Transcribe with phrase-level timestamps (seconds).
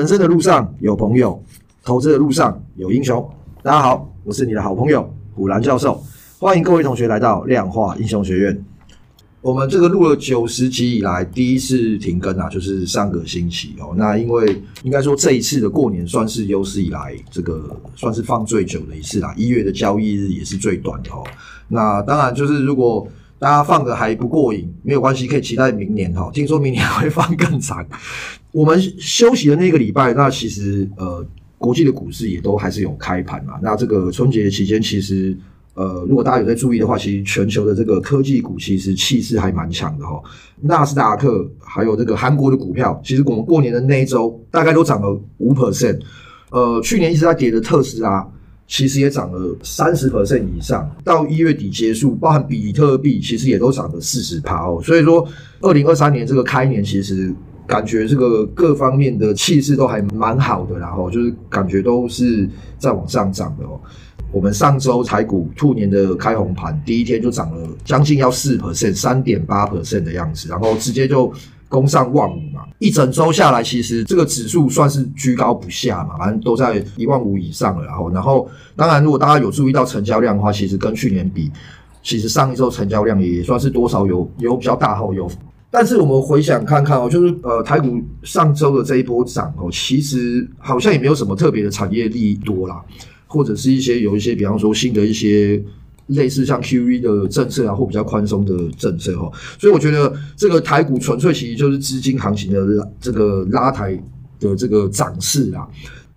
[0.00, 1.38] 人生的路上有朋友，
[1.84, 3.22] 投资的路上有英雄。
[3.62, 6.02] 大家好，我是你的好朋友虎兰教授，
[6.38, 8.64] 欢迎各位同学来到量化英雄学院。
[9.42, 13.92] 我们这个录了九十集以来第一次停更啊，就是上个星期哦。
[13.94, 21.22] 那因为应该说这一次的过年算是有史以来这个算是放最久的一次啦，一月的交易日也是最短的哦。
[21.68, 23.06] 那当然就是如果
[23.40, 26.30] 大家放的还不过瘾，没有关系，可以期待明年哈。
[26.30, 27.84] 听说明年会放更长。
[28.52, 31.26] 我们休息的那个礼拜，那其实呃，
[31.56, 33.54] 国际的股市也都还是有开盘嘛。
[33.62, 35.34] 那这个春节期间，其实
[35.72, 40.22] 呃，如果大家有在注意的话，其实全球的这个科技股其实气势还蛮强的哈。
[40.60, 45.98] 纳斯达克还有这个韩国的股票，其实我们过年的那一周大概都涨了五 percent。
[46.50, 48.30] 呃，去年一直在跌的特斯拉。
[48.72, 54.80] 其实也涨了三十 percent 以上，到一月底结束，包含比特币，其实也都涨了四十趴哦。
[54.80, 55.26] 所以说，
[55.60, 57.34] 二零二三年这个开年，其实
[57.66, 63.80] 感觉这个各方面的气势都还蛮好的，然后就是感觉都是在往上涨的哦。
[64.30, 71.32] 我们上周台股兔年的开红盘，第一天就涨了将近要四 percent，三点八 percent 的样子，然后直接就。
[71.70, 77.84] 攻上万五嘛，一整周下来，其实这个指数算是居高不下嘛，反正都在一万五以上了。
[77.86, 81.48] 然后，然后当然，如果大家有注意到成交量的话，其实跟去年比，
[82.02, 85.30] 其实上一周成交量也算是多少有有比较大后有。
[85.70, 92.82] 但是我们回想看看哦，就是呃台股上周的这一波涨哦，其实好像也没有什么特别的产业利多啦，
[93.28, 95.62] 或者是一些有一些比方说新的一些。
[96.10, 103.94] 类似像 QE 的政策啊，或比较宽松的政策哈，所以我觉得这个台股纯粹其实就是资金行情的拉这个拉抬
[104.38, 105.66] 的这个涨势啊。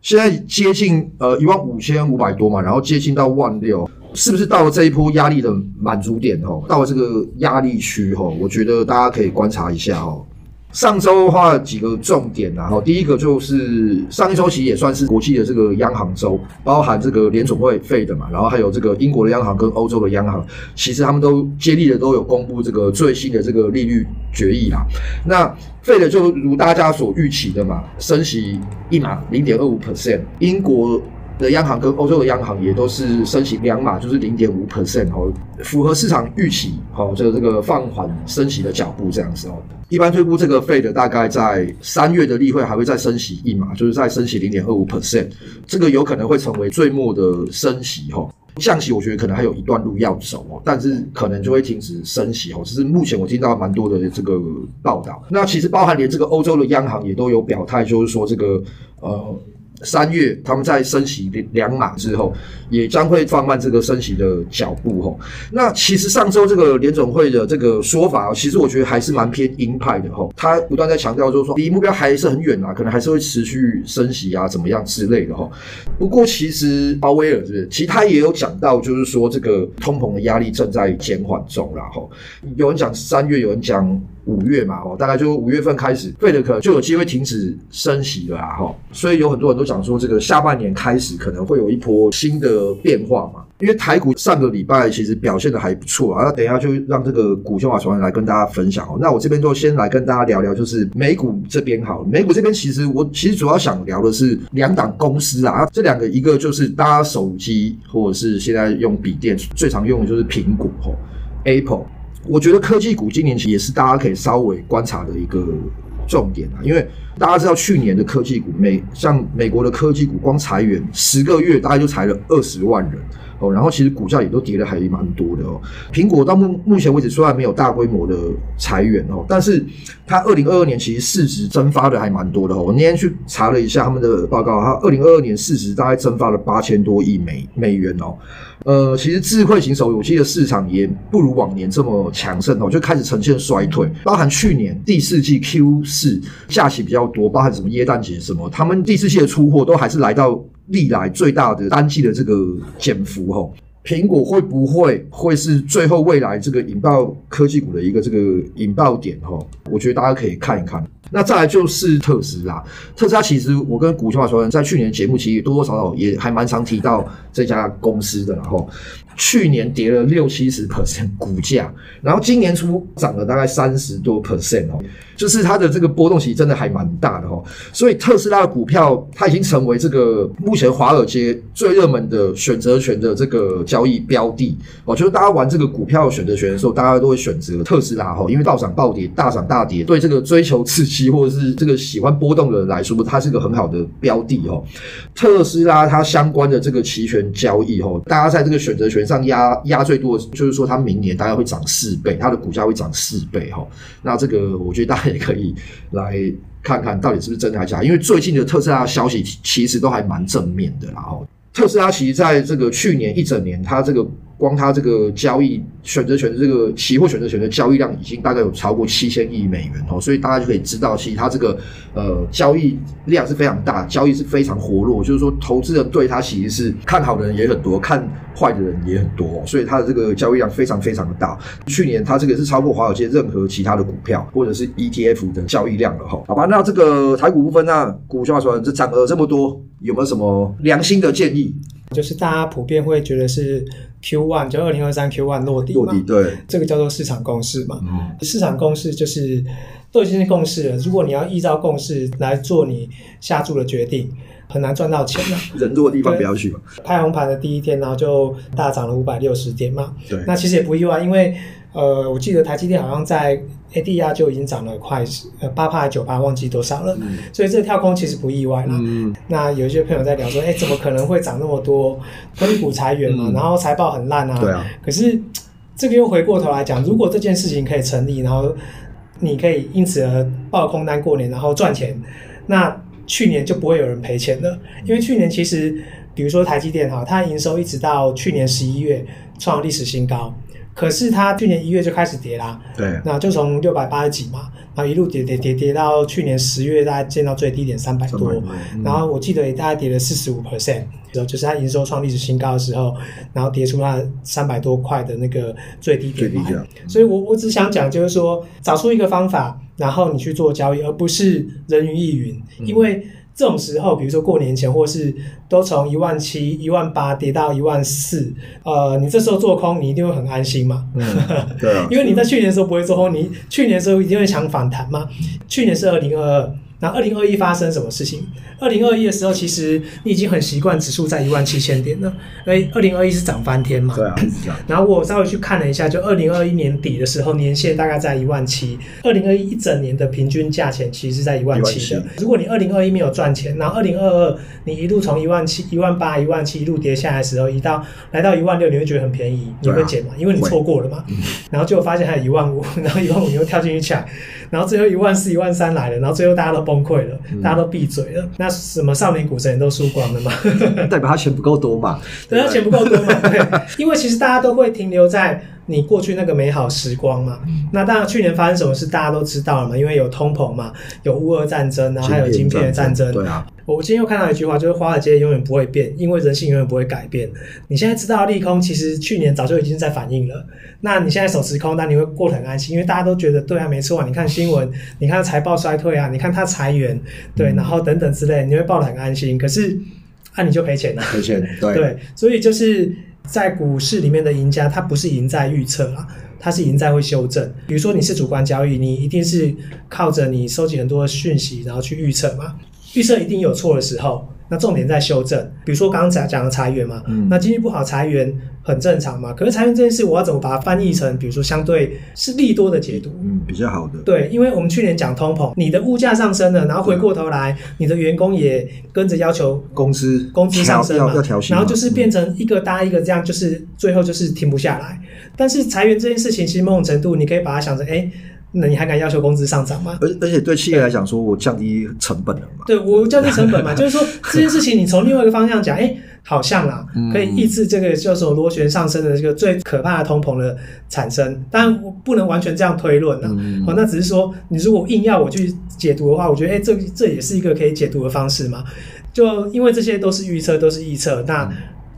[0.01, 6.61] 现在接近呃一万五千五百多嘛，然后接近到万六，是不是到了这一波压力的满足点哦？
[6.67, 10.25] 到了这个压力区哈，我觉得大家可以观察一下哦。
[10.73, 20.45] 上周的话几个重点，然后第一个就是上一周其实也算是国际的这个央行周，包含这个联总会费的嘛，然后还有这个英国的央行跟欧洲的央行，
[20.75, 24.83] 其实他们都接力的都有公布这个最新的这个利率决议啦。
[25.25, 31.01] 那费的就如大家所预期的嘛，升息一码零点二五 percent，英国。
[31.39, 35.33] 的央行跟欧洲的央行也都是升息两码，就是零点五 percent 哦，
[35.63, 39.61] 符合市场预期，好，这个这个放缓升息的脚步这样子哦。
[39.89, 45.27] 一般推估这个 Fed 大概在三月的例会还会再升息一码，就是再升息零点二五 percent，
[45.65, 48.27] 这个有可能会成为最末的升息哈。
[48.57, 52.61] 降息我觉得可能还有一段路要走哦，但是可能就会停止升息哦。
[52.63, 54.39] 这是目前我听到蛮多的这个
[54.81, 55.23] 报道。
[55.29, 58.63] 那其实包含连这个欧洲的央行也都有表态，就是说这个
[58.99, 59.39] 呃。
[59.83, 62.33] 三月，他们在升息两码之后，
[62.69, 65.19] 也将会放慢这个升息的脚步吼。
[65.51, 70.33] 那其实上周这个联总会的这个说法，其实我觉得还是蛮偏鹰派的吼。
[70.35, 75.51] 他不断在强调，就是说离目标还是很远啊，可能还是会持续升息啊，怎么样之类的吼。
[75.99, 82.09] 不过其实鲍威尔是不是，其实他也有讲到，就是说这个通膨的压力正在减缓中啦吼。
[82.55, 84.01] 有人讲三月，有人讲。
[84.25, 93.43] 五月嘛，哦，大概就五月份开始，费德可能就有机会停止升息了啊，哈，所以有很多人都讲说，这个下半年开始可能会有一波新的变化嘛。
[93.59, 98.97] 因为台股上个礼拜其实表现得还不错啊，那等一下就让这个股秀华传来跟大家分享哦。
[98.99, 110.95] 那我这边就先来跟大家聊聊，就是美股这边好了，美股这边其实我其实主要想聊的是两档公司啊，这两个一个就是大家手机或者是现在用笔电最常用的就是苹果吼
[111.45, 111.85] ，Apple。
[112.25, 115.45] 我觉得科技股今年其实也是大家可以稍微观察的一个
[116.07, 122.93] 重点啊，因为大家知道去年的科技股，美像美国的科技股光裁员十个月大概就裁了二十万人。
[123.43, 125.59] 哦，然后其实股价也都跌的还蛮多的哦。
[125.91, 128.15] 苹果到目目前为止虽然没有大规模的
[128.57, 129.63] 裁员哦，但是
[130.07, 132.63] 它二零二二年其实市值蒸发的还蛮多的哦。
[132.63, 138.15] 我那天去查了一下他们的报告，它二零二二年市值大概蒸发了八千多亿美美元哦。
[138.65, 143.91] 呃，其实智慧型手机的市场也不如往年这么强盛哦，就开始呈现衰退。
[144.05, 150.41] 包含去年第四季 Q 四假期比较多，包含什么耶诞节什么，他们第四季的出货都还是来到。
[150.67, 158.17] 历来最大的单季的这个减幅吼，苹果会不会会是最后未来这个引爆科技股的一个这个
[158.55, 159.47] 引爆点吼？
[159.69, 160.85] 我觉得大家可以看一看。
[161.13, 162.61] 那再来就是特斯拉，
[162.95, 168.67] 特斯拉其实我跟股票说，在去年节目其实多多少少也还蛮常提到这家公司的，然后
[169.15, 171.71] 去年跌了六七十 percent 股价，
[172.01, 174.83] 然后今年初涨了大概三十多 percent 哦，
[175.15, 184.57] 就是它的这个波动其实真的还蛮大的哦，所以特斯拉的股票它已经成为这个目前华尔街最热门的选择权的这个交易标的。
[184.85, 191.02] 哦，就是大家玩这个股票选择权的时候，大家都会选择特斯拉哈，因为道涨暴跌，大涨大跌，对这个追求刺激。
[191.09, 194.63] 或者是这个喜欢波动的人来说，它是个很好的标的哦。
[195.15, 203.65] 特斯拉它相关的这个期权交易哦，大家在这个选择权上压压最多的，就是说它明年大概会涨四倍，它的股价会涨四倍哈。
[204.01, 205.53] 那这个我觉得大家也可以
[205.91, 206.19] 来
[206.61, 211.27] 看看到底是不是真的还是假，因为最近的特斯拉消息其实都还蛮正面的啦哦。
[211.53, 214.05] 特斯拉其实在这个去年一整年，它这个。
[214.37, 221.57] 光它这个交易选择权的这个期货选择权的交易量已经大概有超过七千亿美元哦，所以大家就可以知道，其实它这个
[221.93, 231.37] 呃交易量是非常大，交易是非常活络，就是说投资人对它其实是看好的人也很多，看坏的人也很多，所以它的这个交易量非常非常的大。
[231.67, 236.21] 去年它这个是超过华尔街任何其他的股票或者是 ETF 的交易量了哈。
[236.27, 241.55] 好吧，那这个台股部分，那股价说这涨了这么多，有没有什么良心的建议？
[241.91, 243.63] 就是大家普遍会觉得是
[244.03, 247.79] Q one，就二零二三 Q one 落地嘛，落地对，这个叫做市场共识嘛。
[247.81, 249.43] 嗯，市场共识就是
[249.91, 252.89] 都已经是共识了，如果你要依照共识来做你
[253.21, 254.11] 下注的决定，
[254.49, 255.65] 很难赚到钱的。
[255.65, 256.59] 人多的地方不要去嘛。
[256.83, 259.95] 拍红盘的第一天，然后就大涨了五百六十点嘛。
[260.09, 261.33] 对，那其实也不意外，因为
[261.73, 263.41] 呃，我记得台积电好像在。
[263.73, 265.03] ADR 就已经涨了快
[265.39, 268.77] 呃八趴九趴，忘记多少了，嗯、所以这个跳空其实不意外啦。
[268.79, 271.99] 嗯、那有一些朋友在聊说，哎、欸，怎么可能会涨那么多？
[272.37, 274.39] 科技股裁员嘛，嗯、然后财报很烂啊。
[274.39, 274.63] 对啊。
[274.85, 275.19] 可是
[275.75, 278.55] 这个又回过头来讲，如果这件事情可以成立，然后
[279.21, 281.99] 你可以因此而爆空单过年，然后赚钱，
[282.45, 284.59] 那去年就不会有人赔钱了。
[284.85, 285.83] 因为去年其实，
[286.13, 289.03] 比如说台积电哈，它营收一直到去年十一月
[289.39, 290.31] 创历史新高。
[290.73, 298.31] 可是它去年一月就开始跌啦，对，那就从六百八十几嘛，然后一路跌跌跌跌到去年十月，大概见到最低点三百多，
[298.75, 302.95] 嗯、然后我记得也大概跌了四十五 percent，就是它营收创历史新高的时候，
[303.33, 306.43] 然后跌出它三百多块的那个最低点嘛，
[306.87, 313.05] 所以我我只想讲就是说，找出一个方法，然后你去做交易，而不是人云亦云，嗯、因为。
[313.35, 315.15] 这种时候，比如说过年前，或是
[315.49, 318.33] 都从一万七、一万八跌到一万四，
[318.63, 320.85] 呃，你这时候做空，你一定会很安心嘛？
[320.95, 321.03] 嗯，
[321.59, 325.07] 对啊，因为你在去年的时候不会做空，你去年的时候一定会抢反弹嘛。
[325.47, 326.53] 去年是二零二二。
[326.83, 328.27] 那二零二一发生什么事情？
[328.59, 332.13] 二零二一的时候，其实你已经很习惯指数在一万七千点了。
[332.43, 333.95] 哎，二零二一是涨翻天嘛？
[333.95, 334.15] 对啊。
[334.67, 338.77] 然后我稍微去看了一下，就二零二一年底的时候，年限大概在一万七。
[339.01, 342.03] 二零二一一整年的平均价钱其实是在一万七的。
[342.17, 347.81] 如果你二零二一没有赚钱，然后二零二二你一路从一万七、一万八、一万七一路跌下来的时候，一到
[348.11, 350.11] 来到一万六，你会觉得很便宜，你会减嘛？
[350.17, 351.05] 因为你错过了嘛。
[351.49, 354.03] 然后结果发现还有一万五， 然后一万五你又跳进去抢，
[354.49, 356.72] 然后最后一万四、一万三来了，然后最后大家都崩。
[356.73, 358.23] 崩溃了，大家都闭嘴了。
[358.23, 360.31] 嗯、那什么少年股神都输光了嘛？
[360.89, 361.99] 代表他钱不够多嘛？
[362.27, 363.13] 对，他钱不够多嘛？
[363.29, 363.39] 对，
[363.77, 367.39] 因为其实大家都会停留在你过去那个美好时光嘛。
[367.45, 369.77] 嗯、那当然，去年发生什么事大家都知道了嘛？
[369.77, 370.73] 因为有通膨嘛，
[371.03, 373.11] 有乌俄战争，然后还有晶片的战争。
[373.13, 373.45] 对啊。
[373.65, 377.29] 我今天又看到一句话，就是华尔街永远不会变，因为人性永远不会改变。
[377.69, 380.45] 你现在知道利空，其实去年早就已经在反应了。
[380.81, 384.05] 那你现在手持空单，你会过得很安心，因为大家都觉得对啊，没错啊。
[384.05, 384.69] 你看新闻，
[384.99, 386.99] 你看财报衰退啊，你看他裁员，
[387.33, 389.37] 对，然后等等之类，你会抱得很安心。
[389.37, 389.79] 可是
[390.33, 391.97] 啊，你就赔钱了，赔钱，对， 对。
[392.15, 392.93] 所以就是
[393.27, 396.07] 在股市里面的赢家，他不是赢在预测啊，
[396.39, 397.51] 他是赢在会修正。
[397.65, 399.53] 比如说你是主观交易，你一定是
[399.89, 402.55] 靠着你收集很多的讯息，然后去预测嘛。
[402.93, 405.39] 预测一定有错的时候，那重点在修正。
[405.65, 408.31] 比如说刚刚讲讲的裁员嘛，嗯、那经济不好裁员
[408.61, 409.33] 很正常嘛。
[409.33, 413.09] 可是裁员这件事，我要怎么把它翻译成，比如说相对是利多的解读？
[413.23, 413.97] 嗯，比较好的。
[414.05, 425.01] 对，因为我们去年讲通膨，你的物价上升了，然后回过头来，你的员工也跟着要求工资工资上升嘛，要调薪，然后就是变成一个搭一个这样，就是最后就是停不下来。
[425.35, 428.07] 但是裁员这件事情，其实某种程度你可以把它想成，哎。
[428.55, 429.97] 那你还敢要求工资上涨吗？
[429.99, 432.63] 而而且对企业来讲，说我降低成本了嘛？
[432.67, 440.55] 对，我降低成本嘛， 就是说这件事情，你从另外一个方向讲，哎、欸，好像啦，可以抑制这个叫做螺旋上升的这个最可怕的通膨的
[440.87, 441.43] 产生。
[441.49, 443.27] 当然，我不能完全这样推论啊。
[443.31, 448.63] 嗯、哦，那只是说，你如果硬要我去解读的话，我觉得，哎、欸，这这也是一个可以解读的方式嘛。
[449.11, 451.51] 就因为这些都是预测，都是预测，那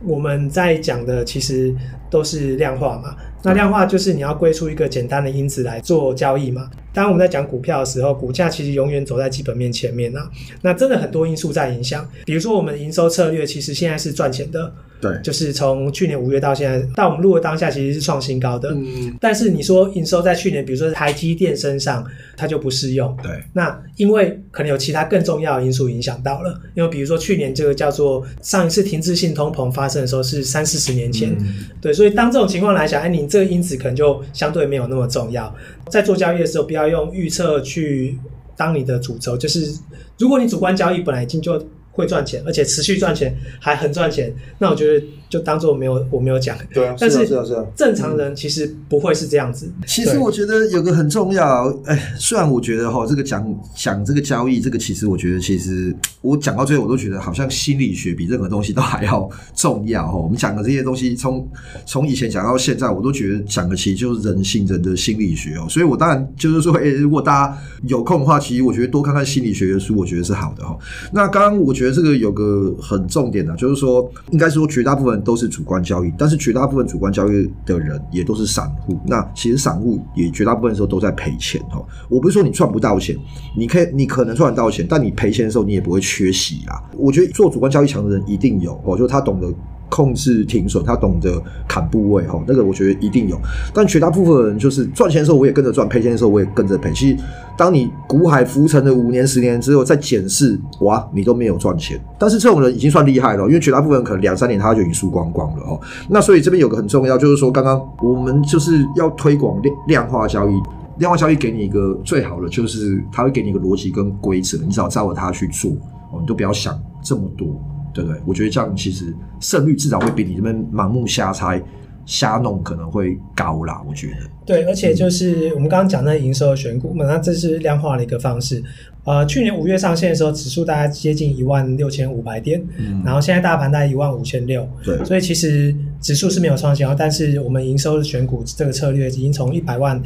[0.03, 1.73] 我们在讲的其实
[2.09, 3.15] 都是量化嘛。
[3.45, 6.67] 那量化就是你要归出一个简单的因子来做交易吗。
[6.95, 10.27] 当我们在讲股票的时候，股价其实永远走在基本面前面啊。
[10.61, 18.69] 那真的很多因素在影响，比如说我们的营收策略其实现在是赚钱的，对，就是从去年五月到现在，到我们录的当下其实是创新高的。
[18.69, 22.03] 嗯，但是你说营收在去年，比如说台积电身上，
[22.37, 23.15] 它就不适用。
[23.21, 35.53] 对，那因为可能有其他更重要的因素影响到了，因为比如说去年这个叫做上一次停滞性通膨发生的时候是三四十年前，嗯、对，所以当这种情况来讲，哎，你这个因子可能就相对没有那么重要。
[35.91, 38.17] 在做交易的时候，不要用预测去
[38.55, 39.77] 当你的主轴，就是
[40.17, 45.05] 如果你主观交易本来已经就会赚钱，而且持续赚钱，还很赚钱，那我觉得。
[45.29, 46.55] 就当做没有，我没有讲。
[46.73, 49.71] 对啊，但是是啊，是啊，正常人其实不会是这样子。
[49.87, 53.43] 其实我觉得有个很重要，哎，虽然我觉得哈，这个讲
[53.75, 60.15] 讲这个交易，这个其实我觉得，其实我讲到最后，我都觉得好像心理学比任何东西都还要重要哈。
[60.15, 61.47] 我们讲的这些东西，从
[61.85, 65.65] 从以前讲到现在，我都觉得讲的其实就是人性、人的心理学哦。
[65.67, 70.77] 所以我当然就是说，哎，如果大家有空的话，其实我觉得多看看心理学的书，我觉得是好的哈。
[71.11, 75.15] 那刚刚我觉得这个有个很重点的，就是说，应该说绝大部分。
[75.25, 78.97] 都是主观交易，但是绝大部分主观交易的人也都是散户。
[79.05, 81.85] 那其实散户也绝大部分时候都在赔钱哦。
[82.07, 83.17] 我不是说你赚不到钱，
[83.57, 86.81] 你可以，你可能赚得到钱，但你赔钱的时候你也不会缺席啊。
[86.95, 89.51] 我觉得做主观交易强的人一定有哦，就他懂得。
[89.89, 93.37] 控制停损，他懂得砍部位哈，那个我觉得一定有。
[93.73, 96.91] 但绝大部分人就是赚钱的时候我也跟着赚，赔钱的时候我也跟着赔。
[96.93, 97.23] 其实，
[97.57, 101.99] 当你股海浮沉了五年、十年之后再检视，哇，你都没有赚钱。
[102.17, 105.79] 但是这种人已经算厉害了，因为绝大部分人可能两三年他就已经输光光了哦。
[106.09, 110.53] 那所以这边有个很重要，就是说刚刚我们就是要推广量化交易，
[110.97, 115.71] 量化交易给你一个最好的就是他会给你一个逻辑跟规则，你只要照着它去做
[116.11, 117.47] 哦，你都不要想这么多。
[117.95, 118.21] 对不对？
[118.27, 121.63] 我觉得这样其实胜率至少会比你这边盲目瞎猜、
[122.05, 123.81] 瞎弄可能会高啦。
[123.87, 124.29] 我觉得。
[124.45, 128.63] 对，而且就是我们刚刚讲那营收的选股嘛，那这是量化的一个方式。
[129.05, 140.01] 呃，去年五月上线的时候，指数大概接近一万六千五百点，嗯，然后现在大盘大概一万五千六，对，所以其实指数是没有创新高，但是我们营收的选股这个策略已经从一百万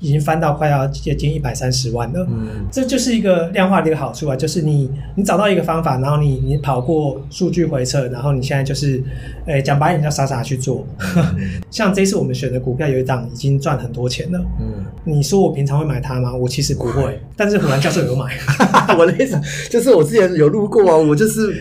[0.00, 9.00] 已经翻到快要接近一百三十万了，嗯，这就是一个量化的一个好处啊，就是你你找到一个方法，然后你你跑过数据回测，然后你现在就是，
[9.46, 10.84] 诶，讲白一点叫傻傻去做，
[11.16, 16.34] 嗯、 像这次我们选的股票有一档已经赚很多钱了，嗯，你说我平常会买它吗？
[16.34, 18.36] 我其实不会，但是虎兰教授有买。
[18.98, 21.54] 我的意思就是，我之前有录过啊，我就是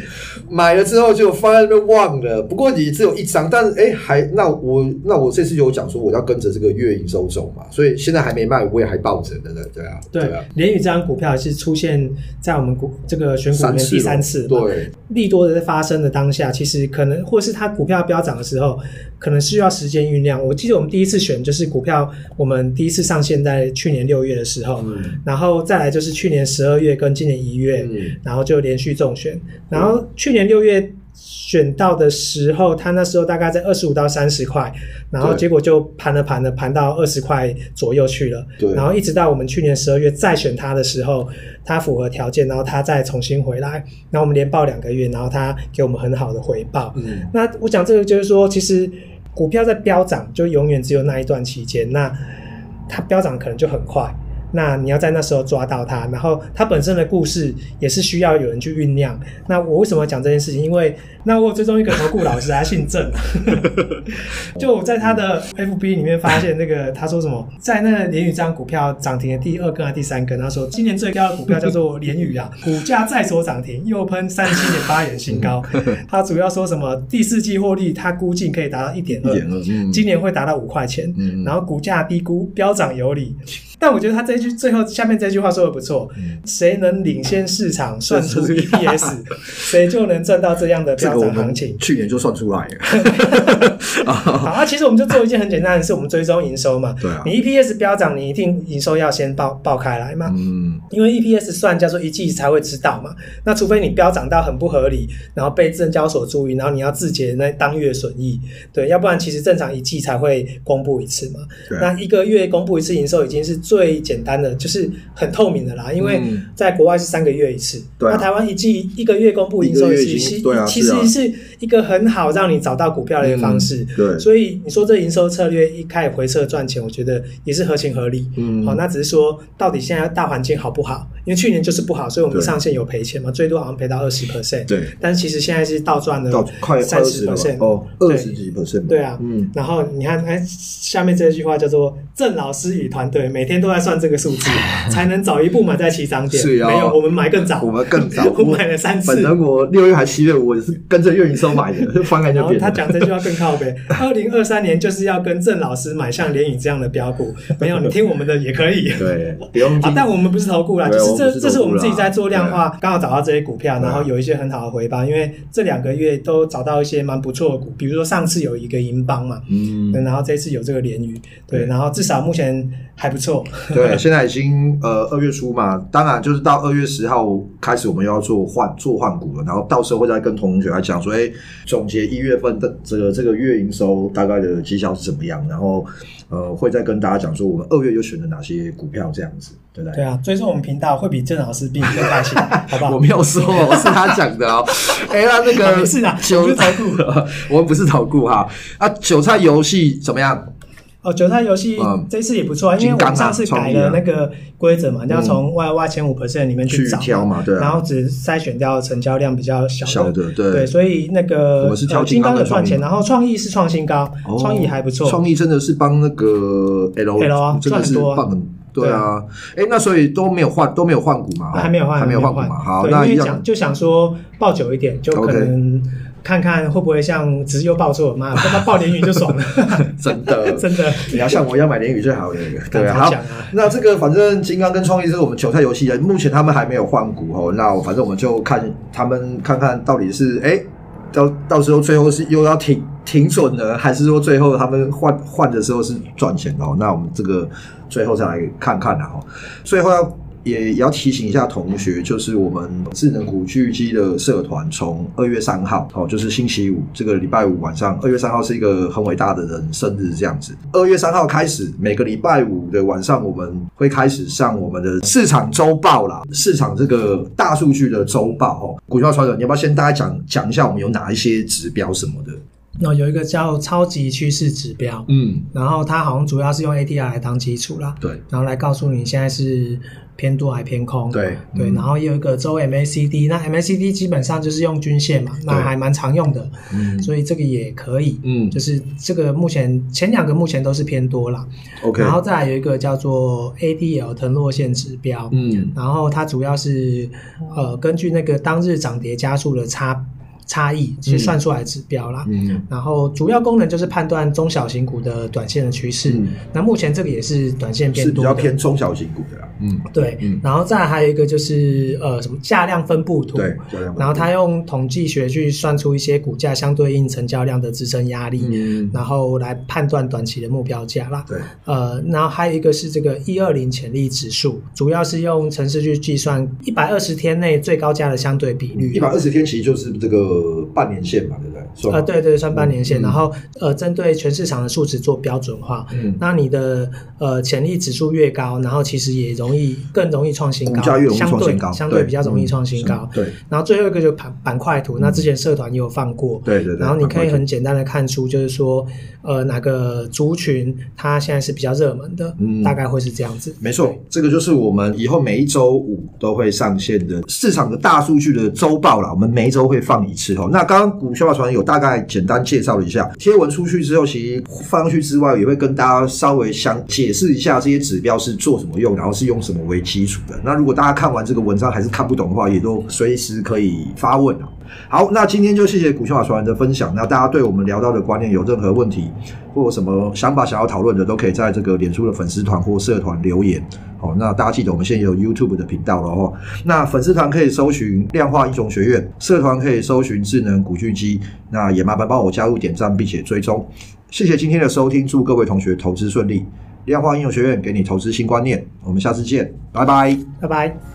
[0.50, 2.41] 买了之后就放在那边忘了。
[2.41, 10.44] 不过你只有一张，但是哎、欸，还那我那我这次有讲说我要跟着这个月营收走嘛，所以现在还没卖，我也还抱着的，对啊，对啊。
[10.56, 12.10] 联宇这张股票是出现
[12.41, 18.77] 在我们股这个选股里面第三次，对，利多的发生的当下，其实可能或是它股票飙涨的时候，
[19.20, 20.44] 可能需要时间酝酿。
[20.44, 22.00] 我记得我们第一次选就是股票，
[22.38, 29.39] 我们第一次上线在去年六月的时候，嗯，然后再来就是去年十二月跟今年一月，嗯，然后就连续中选，
[29.70, 34.72] 然后去年六月选到的时候，他那时候大概在二十五到三十块，
[35.10, 41.27] 然后结果就盘了盘了盘到二十块左右去了，对，然后一直到我们去年十二月再选他的时候，
[41.65, 48.89] 他符合条件，然后他再重新回来，然后我们连报两个月，然后他给我们很好的回报，嗯，那我讲这个就是说，其实
[49.33, 52.11] 股票在飙涨，就永远只有那一段期间，那
[52.89, 54.13] 它飙涨可能就很快。
[54.51, 59.20] 那你要在那时候抓到它，然后它本身的故事也是需要有人去酝酿。
[59.48, 60.63] 那我为什么要讲这件事情？
[60.63, 63.12] 因为那我追踪一个投顾老师，他姓郑，
[64.60, 75.62] 就我在他的 FB 里面发现那个他说什么，在那个联宇这张股票涨停的第二根还是第三根，他说今年最高的股票叫做联宇啊， 股价再所涨停，又喷三十七点八元新高。
[76.10, 79.34] 他主要说什么第四季获利，他估计可以达到一点二，
[79.91, 81.13] 今年会达到五块钱，
[81.46, 83.36] 然后股价低估，飙涨有理。
[83.79, 86.10] 但我觉得他这一句最后下面这句话说的不错，
[86.45, 91.77] 谁能领先市场算出 EPS， 谁就能赚到这样的飙涨行情。
[91.77, 93.74] 去年就算出来了。
[94.12, 96.95] 好，那其实我们就做一件很简单的事，我们追踪营收嘛。
[97.00, 97.21] 对啊。
[97.25, 100.33] 你 EPS 飙涨，你一定营收要先爆爆开来嘛。
[100.36, 100.79] 嗯。
[100.89, 103.15] 因为 EPS 算叫做一季才会知道嘛。
[103.45, 108.39] 那除非你飙涨到很不合理，然后被证交所注意，然后你要自结那当月损益，
[108.74, 111.39] 对，要不然其实正常一季才会公布一次嘛。
[111.69, 111.77] 对。
[111.79, 113.62] 那一个月公布一次营收已经是。
[113.62, 116.21] 最简单的就是很透明的啦，因为
[116.53, 123.77] 在国外是三个月一次，嗯、那台湾一季一个月公布营收一次，其实其实是一个很好让你找到股票的一个方式。
[123.77, 128.27] 嗯、对，所以你说这营收策略一开始回撤赚钱，我觉得也是合情合理。
[128.35, 131.07] 嗯，好，那只是说到底现在大环境好不好？
[131.23, 134.65] 因为去年就是不好，所以我们上线有赔钱嘛，最多好像赔到二十 percent。
[134.67, 138.88] 对，但是其实现在是倒赚了快三十 percent 哦，二十几 percent。
[138.88, 143.61] 对啊，嗯，然后你看，哎，下面这一句话叫做郑老师与团队每天。
[143.61, 144.49] 都在算这个数字，
[144.91, 146.41] 才能早一步买在起涨点。
[146.41, 149.13] 是啊，没有，我们买更早，我们更早， 我买了三次。
[149.13, 152.59] 本来我六月还七月，我也是跟着月营收买的，翻开就变。
[152.59, 153.73] 他讲这句话更靠北。
[153.99, 157.33] 二零二三年就是要跟郑老师买像联宇这样的标股。
[157.59, 158.91] 没有，你听我们的也可以。
[158.99, 159.91] 对，不用听。
[159.95, 165.03] 但我们不是投顾啦，就是这这是我们自己在做量化，刚好找到这些股票，然后有一些很好的回报。
[165.05, 173.43] 因为这两个月都找到一些蛮不错的股，比如说上次有一个银邦嘛，嗯，然后这次有这个联宇，对，然后至少目前还不错。
[173.73, 181.32] 对，现现在已经呃二月初嘛，当然就是到二月十号开始，我们又要做换做换股了，然后到时候会再跟同学来讲说，哎，
[181.65, 185.86] 总结一月份的这个这个月营收大概的绩效是怎么样，然后
[186.27, 189.96] 呃会再跟大家讲说我们二月又选了哪些股票这样子，对不对？
[189.96, 192.38] 对啊，所以说我们频道会比郑老师比你更开心，
[192.68, 192.94] 好不好？
[192.94, 193.41] 我没有说，
[193.77, 194.62] 是他讲的哦。
[195.10, 196.84] 哎，那那个是啊，韭菜股，
[197.50, 198.46] 我们不是投顾 哈。
[198.77, 200.46] 啊，韭菜游戏怎么样？
[201.03, 218.15] 哦，韭菜游戏这次也不错啊，因为我们上次改了那个规则嘛，要从 Y Y 前五 percent 里面去找嘛，对，然后只筛选掉成交量比较小的，对对，所以那个金刚的赚钱，然后创意是创新高，创意还不错，创意真的是帮那个 L L 啊赚很多，
[218.72, 219.24] 对啊，
[219.58, 222.31] 哎，那所以都没有换都没有换股嘛，还没有换还没有换。
[222.31, 225.81] 股嘛，好，那因为讲就想说抱久一点，就可能。
[226.23, 229.43] 看看会不会像只是又报错，妈，他报联宇就爽了，
[229.99, 230.91] 真的 真的。
[231.11, 232.39] 你要像我一样买联宇最好的，
[232.71, 232.99] 对啊。
[233.05, 233.11] 好，
[233.53, 237.51] 那这个反正金刚跟创意是我们韭菜游戏的，目前他们还没有换股哦。
[237.53, 238.63] 那反正我们就看
[238.93, 240.61] 他们看看到底是哎，
[241.11, 246.75] 到到时候最后是又要停停损呢，还是说最后他们换换的时候是赚钱哦？
[246.79, 247.49] 那我们这个
[247.89, 249.19] 最后再来看看啦哦。
[249.63, 250.17] 最后要。
[250.43, 260.53] 也要提醒一下同学，就是我们智能古巨基的社团，从二月三号，哦，就是星期五这个礼拜五晚上，二月三号是一个很伟大的人生日，这样子。
[260.71, 268.83] 二月三号开始，每个礼拜五的晚上，我们会开始上我们的市场周报啦，市场这个大数据的周报哦。
[268.88, 272.31] 股票传人，你要不要先大概讲讲一下，我们有哪一些指标什么的？
[272.79, 279.77] 那有一个叫超级趋势指标，嗯，然后它好像主要是用 ATR 来当基础啦，对，然后来告诉你现在是
[280.15, 281.37] 偏多还偏空，对。
[281.53, 291.45] 对，然后也有一个周 MACD，那 MACD 基本上就是用均线嘛，那还蛮常用的，嗯，所以这个也可以，嗯，就是这个目前前两个目前都是偏多啦
[291.83, 297.10] ，OK，然后再来有一个叫做 ADL 腾落线指标，嗯，然后它主要是
[297.53, 300.05] 呃根据那个当日涨跌加速的差。
[300.51, 306.11] 差异其实算出来指标啦，嗯，然后主要功能就是判断中小型股的短线的趋势。
[306.11, 309.47] 嗯，那目前这个也是短线偏多，是比较偏中小型股的啦。
[309.62, 313.56] 嗯，对，然后再还有一个就是呃什么价量分布图，对，
[313.97, 321.24] 然后他用统计学去算出一些股价相对应成交量的支撑压力，嗯，然后来判断短期的目标价啦。
[321.28, 328.93] 对，呃，然后还有一个是这个一二零潜力指数，主要是用程式去计算一百二十天内最高价的相对比率。
[328.93, 330.21] 一百二十天其实就是这个。
[330.21, 331.36] 呃，半年线嘛？
[331.91, 333.01] 啊、呃，对对，算半年线。
[333.01, 335.86] 嗯、然后，呃，针对全市场的数值做标准化。
[335.93, 343.10] 嗯，那你的呃潜力指数越高，然后其实也容易更容易创新高，相对相对，相对比较容易创新高。
[343.13, 343.31] 对。
[343.49, 346.41] 然后最后一个就板板块图，嗯、那之前社团也有放过。
[346.43, 346.77] 对对对。
[346.77, 348.86] 然后你可以很简单的看出，就是说，
[349.21, 353.55] 呃，哪个族群它现在是比较热门的，嗯，大概会是这样子。
[353.60, 359.12] 没错，这个就是我们以后每一周五都会上线的市场的大数据的周报啦。
[359.12, 360.49] 我们每一周会放一次哦。
[360.51, 370.39] 那刚刚股票传有大概简单介绍了一下，贴文出去之后，其实放上去之外，也会跟大家稍微想解释一下这些指标是做什么用，然后是用什么为基础的。
[370.43, 374.47] 那如果大家看完这个文章还是看不懂的话，也都随时可以发问啊。
[374.89, 376.93] 好，那今天就谢谢股票传人的分享。
[376.95, 379.10] 那大家对我们聊到的观念有任何问题，
[379.53, 383.65] 或什么想法想要讨论的，都可以在这个脸书的粉丝团或社团留言。
[383.97, 386.34] 好，那大家记得我们现在有 YouTube 的频道了哦。
[386.65, 391.19] 那粉丝团可以搜寻量化英雄学院，社团可以搜寻智能古巨基。
[391.49, 393.65] 那也麻烦帮我加入点赞并且追踪。
[394.10, 396.45] 谢谢今天的收听，祝各位同学投资顺利。
[396.86, 400.90] 量化英雄学院给你投资新观念，我们下次见，拜拜，拜拜。